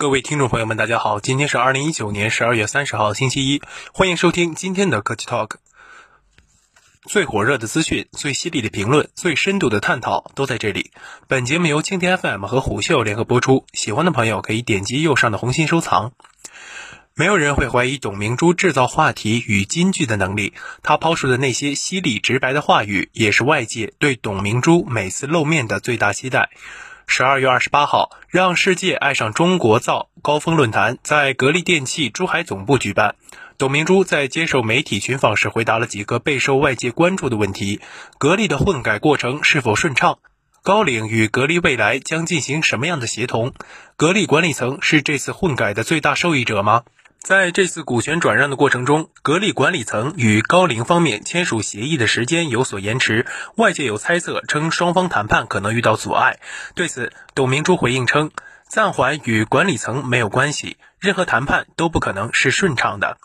[0.00, 3.60] 各位听众朋友们，大家好，今天是二零一九年十二月三十号，星期一，
[3.92, 5.56] 欢迎收听今天的科技 Talk。
[7.06, 10.90] 最火热的资讯、最犀利的评论、最深度的探讨都在这里。
[11.28, 16.12] 本节目由蜻蜓 FM 和虎嗅联合播出，喜欢的朋友可以点击右上的红心收藏。
[17.14, 26.48] 没有人会怀疑董明珠制造话题与金句的能力，她抛出的那些犀利直白的话语，也是外界对董明珠每次露面的最大期待。
[27.12, 33.16] 十二月二十八号，让世界爱上中国造高峰论坛在格力电器珠海总部举办。
[33.58, 37.80] 董明珠在接受媒体群访时，回答了几个备受外界关注的问题：
[38.18, 40.18] 格力的混改过程是否顺畅？
[40.62, 43.54] 高瓴与格力未来将进行什么样的协同？
[43.96, 46.84] 格力管理层是这次混改的最大受益者吗？
[47.22, 56.40] 在这次股权转让的过程中，格力管理层与高瓴方面签署协议的时间有所延迟，外界有猜测称双方谈判可能遇到阻碍。
[56.74, 58.30] 对此，董明珠回应称。
[58.70, 63.18] 暂缓与管理层没有关系，任何谈判都不可能是顺畅的。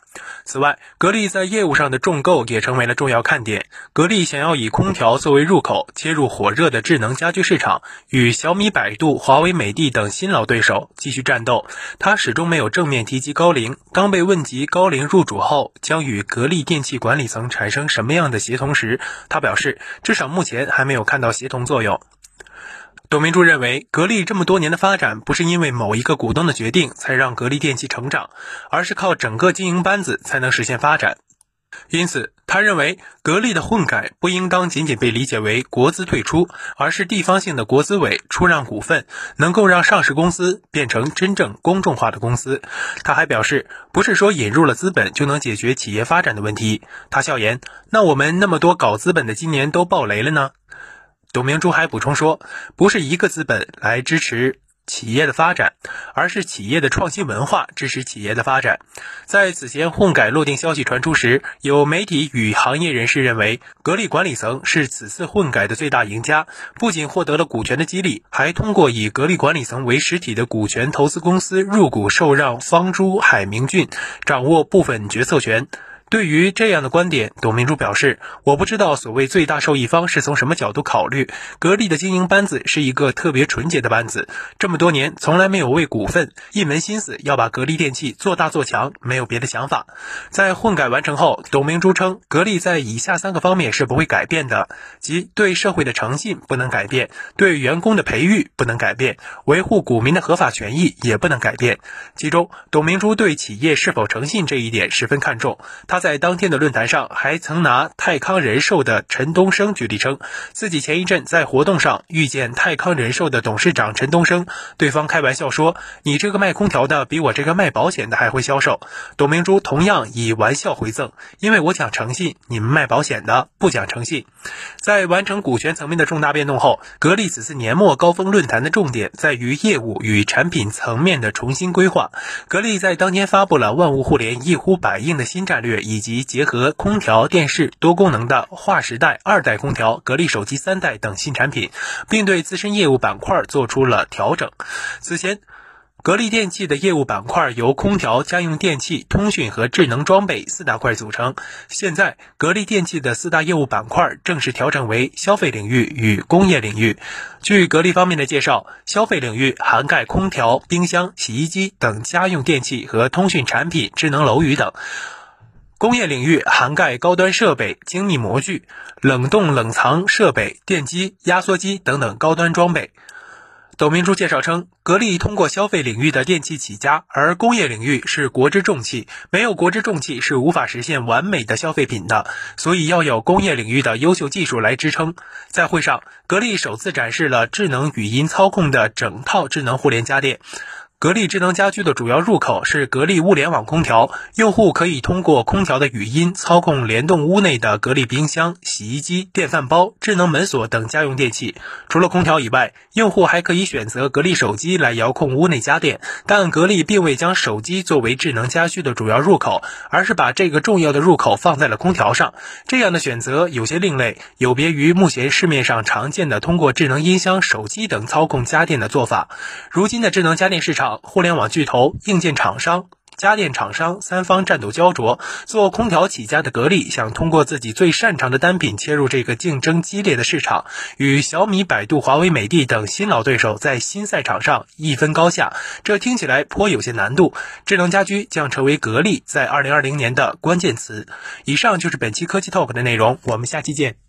[0.43, 3.67] 此外，格力在业务上的重构也成为了重要看点。
[3.93, 11.67] 格力想要以空调作为入口，切入火热的智能家居市场，与小米、百度、华为、美的等新老对手继续战斗。
[11.99, 13.77] 他始终没有正面提及高瓴。
[13.93, 22.01] 当被问及高瓴入主后将与格力电器管理层产生什么样的协同时，他表示，至少目前还没有看到协同作用。
[23.15, 28.29] 董明珠认为，格力这么多年的发展不是因为某一个股东的决定才让格力电器成长，
[28.69, 31.15] 而是靠整个经营班子才能实现发展。
[31.89, 42.61] 因此，他认为格力的混改不应当仅仅被理解为国资退出，而是地方性的国资委出让股份，能够让上市公司变成真正公众化的公司。
[43.05, 46.81] 他还表示，不是说引入了资本就能解决企业发展的问题。
[47.09, 50.51] 他笑言：“那我们那么多搞资本的今年都爆雷了呢？”
[51.35, 52.39] 董明珠还补充说，
[52.77, 55.73] 不是一个资本来支持企业的发展，
[56.13, 58.79] 而是企业的创新文化支持企业的发展。
[59.25, 73.89] 在此前混改落定消息传出时，有媒体与行业人士认为，格力管理层是此次混改的最大赢家，不仅获得了股权的激励，还通过以格力管理层为实体的股权投资公司入股受让方珠海明骏，
[74.23, 75.67] 掌握部分决策权。
[76.07, 81.31] 对于这样的观点，董明珠表示：“我不知道所谓最大受益方是从什么角度考虑。
[81.57, 84.29] 格力的经营班子是一个特别纯洁的班子，
[84.59, 89.87] 这么多年从来没有为股份，一门心思要把格力电器做大做强，没有别的想法。”
[90.29, 101.79] 在混改完成后，董明珠称，格力在以下三个方面是不会改变的，即对社会的诚信不能改变，对员工的培育不能改变，维护股民的合法权益也不能改变。
[102.15, 105.57] 其中，董明珠对企业是否诚信这一点十分看重。
[105.95, 110.19] 他在当天的论坛上还曾拿泰康人寿的陈东升举例，称
[110.51, 114.45] 自己前一阵在活动上遇见泰康人寿的董事长陈东升，
[114.75, 118.81] 对方开玩笑说：“你这个卖空调的比我这个卖保险的还会销售。”
[119.15, 124.25] 董明珠同样以玩笑回赠：“因为我讲诚信，你们卖保险的不讲诚信。”
[124.75, 132.11] 在完成股权层面的重大变动后，格力此次年末高峰论坛的重点在于业务与产品层面的重新规划。
[132.49, 135.84] 格力在当天发布了万物互联一呼百应的新战略。
[135.85, 141.69] 以及结合空调、电视多功能的划时代二代空调、格力手机三代等新产品，
[142.09, 144.51] 并对自身业务板块做出了调整。
[144.99, 145.39] 此前，
[146.01, 151.35] 格力电器的业务板块由空调、家用电器、通讯和智能装备四大块组成。
[151.67, 156.97] 现在，格力电器的四大业务板块正式调整为消费领域与工业领域。
[157.41, 164.73] 据格力方面的介绍，消费领域涵盖空调、冰箱、洗衣机等家用电器和通讯产品、智能楼宇等。
[165.77, 168.63] 工业领域涵盖高端设备、精密模具、
[169.01, 172.91] 冷冻冷藏设备、电机、压缩机等等高端装备。
[173.77, 182.25] 董明珠介绍称，格力通过消费领域的电器起家，而工业领域是国之重器，没有国之重器是无法实现完美的消费品的，
[182.55, 185.13] 所以要有工业领域的优秀技术来支撑。
[185.49, 190.39] 在会上，格力首次展示了智能语音操控的整套智能互联家电。
[191.05, 201.53] 格力智能家居的主要入口是格力物联网空调，用户可以通过空调的语音操控联动屋内的格力冰箱、洗衣机、电饭煲、智能门锁等家用电器。
[201.89, 206.01] 除了空调以外，用户还可以选择格力手机来遥控屋内家电。
[206.25, 209.61] 但格力并未将手机作为智能家居的主要入口，
[209.91, 212.33] 而是把这个重要的入口放在了空调上。
[212.65, 219.29] 这样的选择有些另类，有别于目前市面上常见的通过智能音箱、手机等操控家电的做法。
[219.69, 220.94] 如今的智能家电市场。
[221.03, 222.85] 互联网巨头、硬件厂商
[223.17, 225.19] 家电厂商三方战斗焦灼。
[225.45, 230.65] 做空调起家的格力想通过自己最擅长的单品切入这个竞争激烈的市场，
[230.97, 235.53] 与小米、百度、华为、美的等新老对手在新赛场上一分高下。
[235.83, 237.33] 这听起来颇有些难度。
[237.65, 241.07] 智能家居将成为格力在二零二零年的关键词。
[241.45, 244.04] 以上就是本期科技 Talk 的内容，我们下期见。